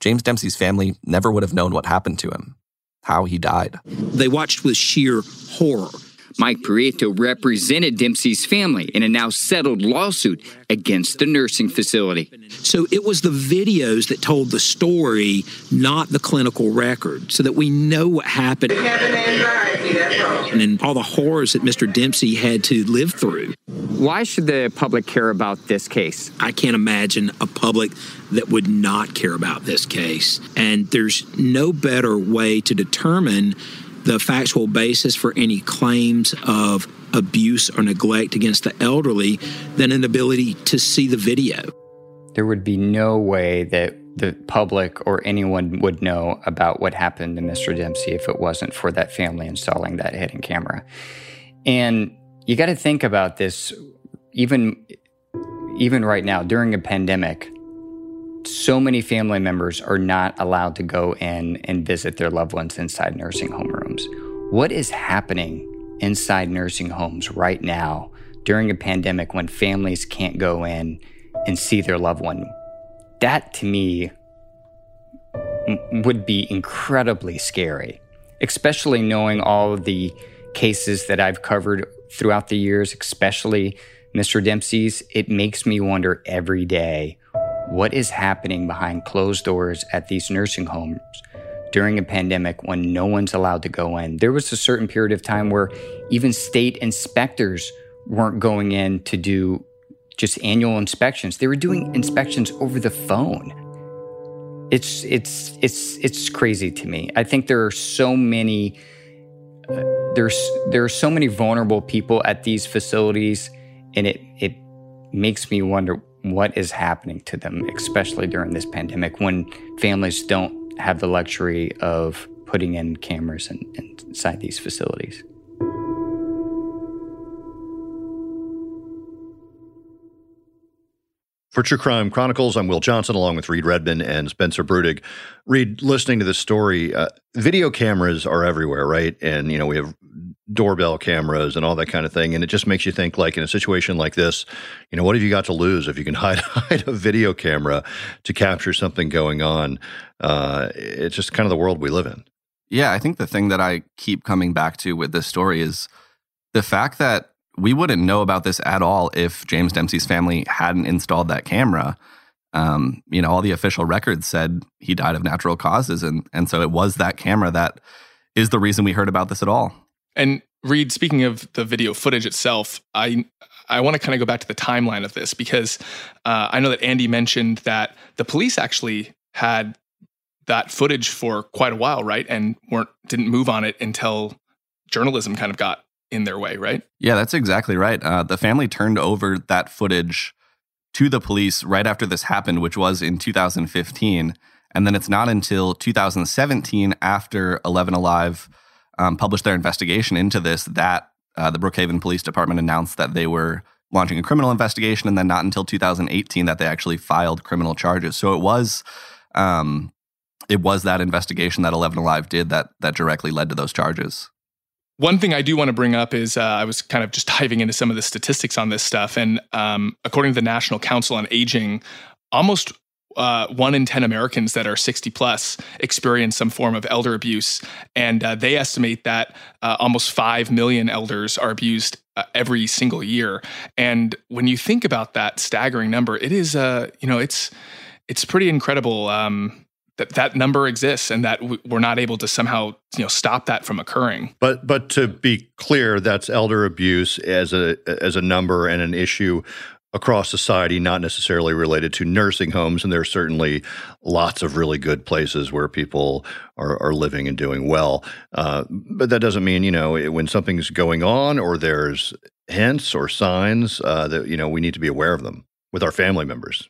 James 0.00 0.22
Dempsey's 0.22 0.56
family 0.56 0.96
never 1.04 1.32
would 1.32 1.42
have 1.42 1.54
known 1.54 1.72
what 1.72 1.86
happened 1.86 2.18
to 2.18 2.28
him, 2.28 2.56
how 3.04 3.24
he 3.24 3.38
died. 3.38 3.78
They 3.84 4.28
watched 4.28 4.64
with 4.64 4.76
sheer 4.76 5.22
horror. 5.50 5.90
Mike 6.38 6.58
Prieto 6.58 7.16
represented 7.18 7.96
Dempsey's 7.96 8.44
family 8.44 8.84
in 8.86 9.02
a 9.02 9.08
now 9.08 9.30
settled 9.30 9.82
lawsuit 9.82 10.42
against 10.68 11.18
the 11.18 11.26
nursing 11.26 11.68
facility. 11.68 12.30
So 12.48 12.86
it 12.90 13.04
was 13.04 13.20
the 13.20 13.30
videos 13.30 14.08
that 14.08 14.20
told 14.20 14.50
the 14.50 14.60
story, 14.60 15.44
not 15.70 16.08
the 16.08 16.18
clinical 16.18 16.72
record, 16.72 17.30
so 17.30 17.42
that 17.42 17.52
we 17.52 17.70
know 17.70 18.08
what 18.08 18.26
happened. 18.26 18.72
And 18.72 20.60
then 20.60 20.78
all 20.82 20.94
the 20.94 21.02
horrors 21.02 21.52
that 21.52 21.62
Mr. 21.62 21.92
Dempsey 21.92 22.34
had 22.34 22.64
to 22.64 22.84
live 22.84 23.12
through. 23.12 23.54
Why 23.66 24.22
should 24.22 24.46
the 24.46 24.72
public 24.74 25.06
care 25.06 25.30
about 25.30 25.66
this 25.66 25.88
case? 25.88 26.30
I 26.40 26.52
can't 26.52 26.74
imagine 26.74 27.30
a 27.40 27.46
public 27.46 27.92
that 28.32 28.48
would 28.48 28.68
not 28.68 29.14
care 29.14 29.34
about 29.34 29.64
this 29.64 29.86
case. 29.86 30.40
And 30.56 30.90
there's 30.90 31.24
no 31.38 31.72
better 31.72 32.18
way 32.18 32.60
to 32.62 32.74
determine 32.74 33.54
the 34.04 34.18
factual 34.18 34.66
basis 34.66 35.14
for 35.14 35.32
any 35.36 35.60
claims 35.60 36.34
of 36.46 36.86
abuse 37.14 37.70
or 37.70 37.82
neglect 37.82 38.34
against 38.34 38.64
the 38.64 38.74
elderly 38.82 39.36
than 39.76 39.92
an 39.92 40.04
ability 40.04 40.54
to 40.54 40.78
see 40.78 41.06
the 41.08 41.16
video. 41.16 41.62
There 42.34 42.46
would 42.46 42.64
be 42.64 42.76
no 42.76 43.16
way 43.16 43.64
that 43.64 43.96
the 44.16 44.32
public 44.46 45.04
or 45.06 45.26
anyone 45.26 45.80
would 45.80 46.02
know 46.02 46.40
about 46.46 46.80
what 46.80 46.94
happened 46.94 47.36
to 47.36 47.42
Mr. 47.42 47.76
Dempsey 47.76 48.12
if 48.12 48.28
it 48.28 48.38
wasn't 48.38 48.74
for 48.74 48.92
that 48.92 49.12
family 49.12 49.46
installing 49.46 49.96
that 49.96 50.14
hidden 50.14 50.40
camera. 50.40 50.84
And 51.66 52.16
you 52.46 52.56
got 52.56 52.66
to 52.66 52.76
think 52.76 53.02
about 53.02 53.36
this 53.36 53.72
even 54.32 54.84
even 55.78 56.04
right 56.04 56.24
now 56.24 56.42
during 56.42 56.74
a 56.74 56.78
pandemic 56.78 57.48
so 58.46 58.78
many 58.80 59.00
family 59.00 59.38
members 59.38 59.80
are 59.80 59.98
not 59.98 60.38
allowed 60.38 60.76
to 60.76 60.82
go 60.82 61.14
in 61.14 61.56
and 61.64 61.86
visit 61.86 62.16
their 62.16 62.30
loved 62.30 62.52
ones 62.52 62.78
inside 62.78 63.16
nursing 63.16 63.50
home 63.50 63.68
rooms. 63.68 64.06
What 64.50 64.72
is 64.72 64.90
happening 64.90 65.70
inside 66.00 66.50
nursing 66.50 66.90
homes 66.90 67.30
right 67.30 67.62
now 67.62 68.10
during 68.44 68.70
a 68.70 68.74
pandemic 68.74 69.34
when 69.34 69.48
families 69.48 70.04
can't 70.04 70.38
go 70.38 70.64
in 70.64 71.00
and 71.46 71.58
see 71.58 71.80
their 71.80 71.98
loved 71.98 72.20
one? 72.20 72.44
That 73.20 73.54
to 73.54 73.66
me 73.66 74.10
would 75.92 76.26
be 76.26 76.46
incredibly 76.50 77.38
scary, 77.38 78.00
especially 78.40 79.00
knowing 79.00 79.40
all 79.40 79.72
of 79.72 79.84
the 79.84 80.14
cases 80.52 81.06
that 81.06 81.20
I've 81.20 81.42
covered 81.42 81.86
throughout 82.12 82.48
the 82.48 82.58
years, 82.58 82.94
especially 83.00 83.78
Mr. 84.14 84.44
Dempsey's. 84.44 85.02
It 85.10 85.28
makes 85.28 85.64
me 85.64 85.80
wonder 85.80 86.22
every 86.26 86.64
day 86.64 87.18
what 87.68 87.94
is 87.94 88.10
happening 88.10 88.66
behind 88.66 89.04
closed 89.04 89.44
doors 89.44 89.84
at 89.92 90.08
these 90.08 90.30
nursing 90.30 90.66
homes 90.66 91.00
during 91.72 91.98
a 91.98 92.02
pandemic 92.02 92.62
when 92.62 92.92
no 92.92 93.04
one's 93.04 93.34
allowed 93.34 93.62
to 93.62 93.68
go 93.68 93.98
in. 93.98 94.18
There 94.18 94.32
was 94.32 94.52
a 94.52 94.56
certain 94.56 94.86
period 94.86 95.12
of 95.12 95.22
time 95.22 95.50
where 95.50 95.70
even 96.08 96.32
state 96.32 96.76
inspectors 96.76 97.70
weren't 98.06 98.38
going 98.38 98.72
in 98.72 99.02
to 99.04 99.16
do 99.16 99.64
just 100.16 100.42
annual 100.44 100.78
inspections. 100.78 101.38
They 101.38 101.48
were 101.48 101.56
doing 101.56 101.92
inspections 101.94 102.52
over 102.60 102.78
the 102.78 102.90
phone. 102.90 103.52
It's 104.70 105.04
it's 105.04 105.58
it's 105.60 105.96
it's 105.96 106.28
crazy 106.28 106.70
to 106.70 106.88
me. 106.88 107.10
I 107.16 107.24
think 107.24 107.48
there 107.48 107.64
are 107.66 107.70
so 107.70 108.16
many 108.16 108.78
there's 110.14 110.38
there 110.70 110.84
are 110.84 110.88
so 110.88 111.10
many 111.10 111.26
vulnerable 111.26 111.80
people 111.80 112.22
at 112.24 112.44
these 112.44 112.66
facilities 112.66 113.50
and 113.96 114.06
it 114.06 114.20
it 114.38 114.54
makes 115.12 115.50
me 115.50 115.62
wonder 115.62 116.00
what 116.24 116.56
is 116.56 116.70
happening 116.70 117.20
to 117.20 117.36
them, 117.36 117.68
especially 117.76 118.26
during 118.26 118.54
this 118.54 118.66
pandemic 118.66 119.20
when 119.20 119.46
families 119.78 120.22
don't 120.24 120.78
have 120.80 121.00
the 121.00 121.06
luxury 121.06 121.72
of 121.80 122.26
putting 122.46 122.74
in 122.74 122.96
cameras 122.96 123.50
in, 123.50 123.60
inside 124.06 124.40
these 124.40 124.58
facilities. 124.58 125.22
For 131.50 131.62
True 131.62 131.78
Crime 131.78 132.10
Chronicles, 132.10 132.56
I'm 132.56 132.66
Will 132.66 132.80
Johnson 132.80 133.14
along 133.14 133.36
with 133.36 133.48
Reed 133.48 133.64
Redman 133.64 134.02
and 134.02 134.28
Spencer 134.28 134.64
Brudig. 134.64 135.04
Reed, 135.46 135.82
listening 135.82 136.18
to 136.18 136.24
this 136.24 136.38
story, 136.38 136.92
uh, 136.92 137.06
video 137.36 137.70
cameras 137.70 138.26
are 138.26 138.44
everywhere, 138.44 138.88
right? 138.88 139.16
And, 139.22 139.52
you 139.52 139.58
know, 139.58 139.66
we 139.66 139.76
have 139.76 139.94
doorbell 140.52 140.98
cameras 140.98 141.56
and 141.56 141.64
all 141.64 141.74
that 141.74 141.86
kind 141.86 142.04
of 142.04 142.12
thing. 142.12 142.34
And 142.34 142.44
it 142.44 142.48
just 142.48 142.66
makes 142.66 142.84
you 142.84 142.92
think 142.92 143.16
like 143.16 143.36
in 143.36 143.42
a 143.42 143.48
situation 143.48 143.96
like 143.96 144.14
this, 144.14 144.44
you 144.90 144.96
know, 144.96 145.04
what 145.04 145.14
have 145.14 145.22
you 145.22 145.30
got 145.30 145.46
to 145.46 145.52
lose 145.52 145.88
if 145.88 145.98
you 145.98 146.04
can 146.04 146.14
hide, 146.24 146.38
hide 146.38 146.86
a 146.86 146.92
video 146.92 147.32
camera 147.32 147.82
to 148.24 148.32
capture 148.32 148.72
something 148.72 149.08
going 149.08 149.42
on? 149.42 149.78
Uh, 150.20 150.68
it's 150.74 151.16
just 151.16 151.32
kind 151.32 151.46
of 151.46 151.50
the 151.50 151.56
world 151.56 151.80
we 151.80 151.88
live 151.90 152.06
in. 152.06 152.24
Yeah, 152.70 152.92
I 152.92 152.98
think 152.98 153.18
the 153.18 153.26
thing 153.26 153.48
that 153.48 153.60
I 153.60 153.82
keep 153.96 154.24
coming 154.24 154.52
back 154.52 154.76
to 154.78 154.96
with 154.96 155.12
this 155.12 155.26
story 155.26 155.60
is 155.60 155.88
the 156.52 156.62
fact 156.62 156.98
that 156.98 157.30
we 157.56 157.72
wouldn't 157.72 158.02
know 158.02 158.20
about 158.20 158.44
this 158.44 158.60
at 158.64 158.82
all 158.82 159.10
if 159.14 159.46
James 159.46 159.72
Dempsey's 159.72 160.06
family 160.06 160.44
hadn't 160.48 160.86
installed 160.86 161.28
that 161.28 161.44
camera. 161.44 161.96
Um, 162.52 163.02
you 163.10 163.22
know, 163.22 163.30
all 163.30 163.42
the 163.42 163.50
official 163.50 163.84
records 163.84 164.26
said 164.26 164.62
he 164.78 164.94
died 164.94 165.14
of 165.14 165.24
natural 165.24 165.56
causes, 165.56 166.02
and 166.02 166.26
and 166.32 166.48
so 166.48 166.62
it 166.62 166.70
was 166.70 166.96
that 166.96 167.16
camera 167.16 167.50
that 167.50 167.80
is 168.34 168.50
the 168.50 168.58
reason 168.58 168.84
we 168.84 168.92
heard 168.92 169.08
about 169.08 169.28
this 169.28 169.42
at 169.42 169.48
all. 169.48 169.83
And 170.16 170.42
Reed, 170.62 170.92
speaking 170.92 171.24
of 171.24 171.50
the 171.52 171.64
video 171.64 171.94
footage 171.94 172.26
itself, 172.26 172.80
I 172.94 173.26
I 173.68 173.80
want 173.80 173.94
to 173.94 173.98
kind 173.98 174.14
of 174.14 174.18
go 174.18 174.26
back 174.26 174.40
to 174.40 174.48
the 174.48 174.54
timeline 174.54 175.04
of 175.04 175.14
this 175.14 175.34
because 175.34 175.78
uh, 176.24 176.48
I 176.50 176.60
know 176.60 176.70
that 176.70 176.82
Andy 176.82 177.08
mentioned 177.08 177.58
that 177.58 177.96
the 178.16 178.24
police 178.24 178.58
actually 178.58 179.14
had 179.32 179.78
that 180.46 180.70
footage 180.70 181.08
for 181.08 181.42
quite 181.42 181.72
a 181.72 181.76
while, 181.76 182.04
right? 182.04 182.26
And 182.28 182.56
weren't 182.70 182.88
didn't 183.08 183.28
move 183.28 183.48
on 183.48 183.64
it 183.64 183.76
until 183.80 184.36
journalism 184.90 185.36
kind 185.36 185.50
of 185.50 185.56
got 185.56 185.84
in 186.10 186.24
their 186.24 186.38
way, 186.38 186.56
right? 186.56 186.82
Yeah, 187.00 187.14
that's 187.14 187.34
exactly 187.34 187.76
right. 187.76 188.02
Uh, 188.02 188.22
the 188.22 188.36
family 188.36 188.68
turned 188.68 188.98
over 188.98 189.38
that 189.38 189.68
footage 189.68 190.34
to 190.94 191.08
the 191.08 191.20
police 191.20 191.64
right 191.64 191.86
after 191.86 192.06
this 192.06 192.24
happened, 192.24 192.62
which 192.62 192.76
was 192.76 193.02
in 193.02 193.18
2015. 193.18 194.34
And 194.76 194.86
then 194.86 194.94
it's 194.94 195.08
not 195.08 195.28
until 195.28 195.74
2017, 195.74 196.94
after 197.00 197.60
11 197.64 197.94
Alive 197.94 198.48
um, 198.98 199.16
published 199.16 199.44
their 199.44 199.54
investigation 199.54 200.16
into 200.16 200.40
this, 200.40 200.64
that 200.64 201.10
uh, 201.36 201.50
the 201.50 201.58
Brookhaven 201.58 202.00
Police 202.00 202.22
Department 202.22 202.60
announced 202.60 202.96
that 202.96 203.14
they 203.14 203.26
were 203.26 203.62
launching 203.92 204.18
a 204.18 204.22
criminal 204.22 204.50
investigation. 204.50 205.08
And 205.08 205.16
then 205.16 205.26
not 205.26 205.44
until 205.44 205.64
2018 205.64 206.46
that 206.46 206.58
they 206.58 206.66
actually 206.66 206.96
filed 206.96 207.44
criminal 207.44 207.74
charges. 207.74 208.16
So 208.16 208.34
it 208.34 208.38
was. 208.40 208.84
Um, 209.34 209.92
it 210.48 210.60
was 210.60 210.82
that 210.82 211.00
investigation 211.00 211.62
that 211.62 211.72
11 211.72 211.98
Alive 211.98 212.28
did 212.28 212.50
that 212.50 212.68
that 212.80 212.94
directly 212.94 213.30
led 213.30 213.48
to 213.48 213.54
those 213.54 213.72
charges. 213.72 214.30
One 214.96 215.18
thing 215.18 215.34
I 215.34 215.42
do 215.42 215.56
want 215.56 215.68
to 215.68 215.72
bring 215.72 215.94
up 215.94 216.14
is 216.14 216.36
uh, 216.36 216.42
I 216.42 216.64
was 216.64 216.80
kind 216.82 217.02
of 217.02 217.10
just 217.10 217.26
diving 217.26 217.60
into 217.60 217.72
some 217.72 217.90
of 217.90 217.96
the 217.96 218.02
statistics 218.02 218.56
on 218.56 218.68
this 218.68 218.82
stuff. 218.82 219.16
And 219.16 219.40
um, 219.52 219.96
according 220.04 220.32
to 220.32 220.34
the 220.34 220.44
National 220.44 220.78
Council 220.78 221.16
on 221.16 221.26
Aging, 221.30 221.82
almost 222.30 222.72
uh, 223.16 223.48
one 223.48 223.74
in 223.74 223.86
10 223.86 224.04
Americans 224.04 224.52
that 224.54 224.66
are 224.66 224.76
60 224.76 225.10
plus 225.10 225.56
experience 225.80 226.36
some 226.36 226.50
form 226.50 226.74
of 226.74 226.86
elder 226.90 227.14
abuse. 227.14 227.62
And 227.94 228.22
uh, 228.22 228.34
they 228.34 228.56
estimate 228.56 229.04
that 229.04 229.36
uh, 229.62 229.76
almost 229.78 230.12
5 230.12 230.50
million 230.50 230.88
elders 230.88 231.38
are 231.38 231.50
abused 231.50 231.98
uh, 232.16 232.24
every 232.34 232.66
single 232.66 233.02
year. 233.02 233.42
And 233.76 234.14
when 234.28 234.46
you 234.46 234.56
think 234.56 234.84
about 234.84 235.14
that 235.14 235.40
staggering 235.40 235.90
number, 235.90 236.16
it 236.16 236.32
is, 236.32 236.54
uh, 236.54 236.90
you 237.00 237.08
know, 237.08 237.18
it's, 237.18 237.50
it's 238.08 238.24
pretty 238.24 238.48
incredible. 238.48 239.08
Um, 239.08 239.64
that 239.96 240.10
that 240.10 240.34
number 240.34 240.66
exists 240.66 241.10
and 241.10 241.24
that 241.24 241.40
we're 241.66 241.78
not 241.78 241.98
able 241.98 242.18
to 242.18 242.26
somehow 242.26 242.74
you 242.96 243.04
know 243.04 243.08
stop 243.08 243.46
that 243.46 243.64
from 243.64 243.78
occurring. 243.78 244.34
But 244.40 244.66
but 244.66 244.88
to 244.90 245.06
be 245.06 245.48
clear, 245.56 246.00
that's 246.00 246.28
elder 246.28 246.64
abuse 246.64 247.18
as 247.20 247.52
a 247.52 247.76
as 247.86 248.16
a 248.16 248.22
number 248.22 248.66
and 248.66 248.82
an 248.82 248.92
issue 248.92 249.42
across 249.94 250.28
society, 250.28 250.80
not 250.80 251.00
necessarily 251.00 251.54
related 251.54 251.92
to 251.94 252.04
nursing 252.04 252.50
homes. 252.50 252.82
And 252.82 252.92
there 252.92 253.00
are 253.00 253.04
certainly 253.04 253.62
lots 254.02 254.42
of 254.42 254.56
really 254.56 254.76
good 254.76 255.06
places 255.06 255.52
where 255.52 255.68
people 255.68 256.26
are, 256.58 256.82
are 256.82 256.92
living 256.92 257.28
and 257.28 257.38
doing 257.38 257.68
well. 257.68 258.04
Uh, 258.32 258.64
but 258.68 259.08
that 259.10 259.20
doesn't 259.20 259.44
mean, 259.44 259.62
you 259.62 259.70
know, 259.70 260.10
when 260.10 260.26
something's 260.26 260.68
going 260.68 261.04
on 261.04 261.38
or 261.38 261.56
there's 261.56 262.12
hints 262.48 262.94
or 262.94 263.08
signs 263.08 263.80
uh, 263.84 264.08
that, 264.08 264.26
you 264.26 264.36
know, 264.36 264.48
we 264.48 264.60
need 264.60 264.74
to 264.74 264.80
be 264.80 264.88
aware 264.88 265.14
of 265.14 265.22
them 265.22 265.46
with 265.72 265.82
our 265.82 265.92
family 265.92 266.24
members. 266.24 266.68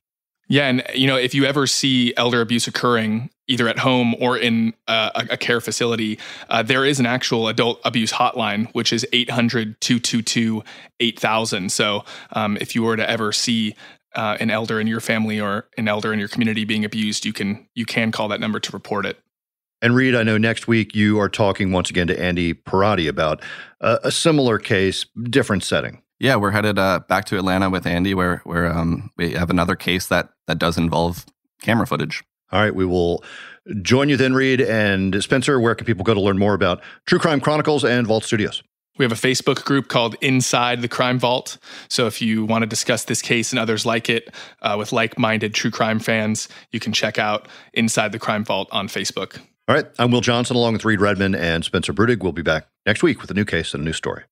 Yeah, 0.49 0.69
and 0.69 0.83
you 0.95 1.07
know, 1.07 1.17
if 1.17 1.35
you 1.35 1.45
ever 1.45 1.67
see 1.67 2.15
elder 2.17 2.41
abuse 2.41 2.67
occurring 2.67 3.31
either 3.47 3.69
at 3.69 3.79
home 3.79 4.15
or 4.21 4.39
in 4.39 4.75
uh, 4.89 5.11
a, 5.15 5.35
a, 5.35 5.37
care 5.37 5.61
facility, 5.61 6.19
uh, 6.49 6.63
there 6.63 6.85
is 6.85 6.99
an 6.99 7.07
actual 7.07 7.49
adult 7.49 7.81
abuse 7.85 8.13
hotline, 8.13 8.71
which 8.73 8.93
is 8.93 9.07
800 9.13 9.81
222 9.81 10.63
8000. 11.01 11.73
So 11.73 12.05
um, 12.33 12.57
if 12.61 12.75
you 12.75 12.83
were 12.83 12.97
to 12.97 13.09
ever 13.09 13.33
see 13.33 13.75
uh, 14.15 14.37
an 14.41 14.51
elder 14.51 14.81
in 14.81 14.87
your 14.87 15.01
family 15.01 15.41
or 15.41 15.69
an 15.77 15.89
elder 15.89 16.13
in 16.13 16.19
your 16.19 16.29
community 16.29 16.65
being 16.65 16.85
abused, 16.85 17.25
you 17.25 17.33
can 17.33 17.67
you 17.75 17.87
can 17.87 18.13
call 18.13 18.29
that 18.29 18.41
number 18.41 18.61
to 18.61 18.73
report 18.73 19.07
it. 19.07 19.19
And 19.83 19.95
Reed, 19.95 20.15
I 20.15 20.23
know 20.23 20.39
next 20.39 20.67
week 20.67 20.95
you 20.95 21.19
are 21.19 21.29
talking 21.29 21.71
once 21.73 21.91
again 21.91 22.07
to 22.07 22.19
Andy 22.19 22.55
Pierrotti 22.55 23.07
about 23.09 23.43
a 23.81 24.11
similar 24.11 24.59
case, 24.59 25.05
different 25.25 25.63
setting. 25.63 26.01
Yeah, 26.21 26.37
we're 26.37 26.53
headed 26.53 26.79
uh, 26.79 27.01
back 27.09 27.25
to 27.27 27.37
Atlanta 27.37 27.71
with 27.71 27.87
Andy, 27.87 28.15
where 28.15 28.41
where 28.45 28.71
um, 28.73 29.11
we 29.17 29.33
have 29.33 29.51
another 29.51 29.77
case 29.77 30.07
that 30.07 30.31
that 30.47 30.59
does 30.59 30.79
involve 30.79 31.27
camera 31.63 31.87
footage. 31.87 32.23
All 32.53 32.61
right, 32.61 32.75
we 32.75 32.85
will 32.85 33.25
join 33.83 34.09
you 34.09 34.17
then, 34.17 34.35
Reed 34.35 34.61
and 34.61 35.23
Spencer. 35.23 35.59
Where 35.59 35.75
can 35.75 35.87
people 35.87 36.05
go 36.05 36.15
to 36.15 36.21
learn 36.21 36.39
more 36.39 36.55
about 36.55 36.83
True 37.07 37.19
Crime 37.19 37.41
Chronicles 37.41 37.85
and 37.85 38.07
Vault 38.07 38.25
Studios? 38.25 38.63
We 38.97 39.05
have 39.05 39.11
a 39.11 39.17
Facebook 39.17 39.65
group 39.65 39.89
called 39.89 40.15
Inside 40.21 40.81
the 40.81 40.89
Crime 40.89 41.19
Vault. 41.19 41.59
So 41.89 42.07
if 42.07 42.23
you 42.23 42.45
want 42.45 42.63
to 42.63 42.67
discuss 42.67 43.05
this 43.05 43.21
case 43.21 43.51
and 43.51 43.59
others 43.59 43.85
like 43.85 44.09
it 44.09 44.33
uh, 44.63 44.77
with 44.79 44.93
like 44.93 45.19
minded 45.19 45.53
true 45.53 45.73
crime 45.73 45.99
fans, 45.99 46.49
you 46.71 46.79
can 46.79 46.93
check 46.93 47.19
out 47.19 47.49
Inside 47.73 48.13
the 48.13 48.21
Crime 48.21 48.45
Vault 48.45 48.69
on 48.71 48.87
Facebook. 48.87 49.41
All 49.67 49.75
right. 49.75 49.87
I'm 49.99 50.13
Will 50.13 50.21
Johnson 50.21 50.55
along 50.55 50.75
with 50.75 50.85
Reed 50.85 51.01
Redman 51.01 51.35
and 51.35 51.65
Spencer 51.65 51.93
Brudig. 51.93 52.23
We'll 52.23 52.33
be 52.33 52.43
back 52.43 52.69
next 52.87 53.03
week 53.03 53.21
with 53.21 53.33
a 53.33 53.35
new 53.35 53.45
case 53.45 53.75
and 53.75 53.83
a 53.83 53.85
new 53.85 53.93
story. 53.93 54.23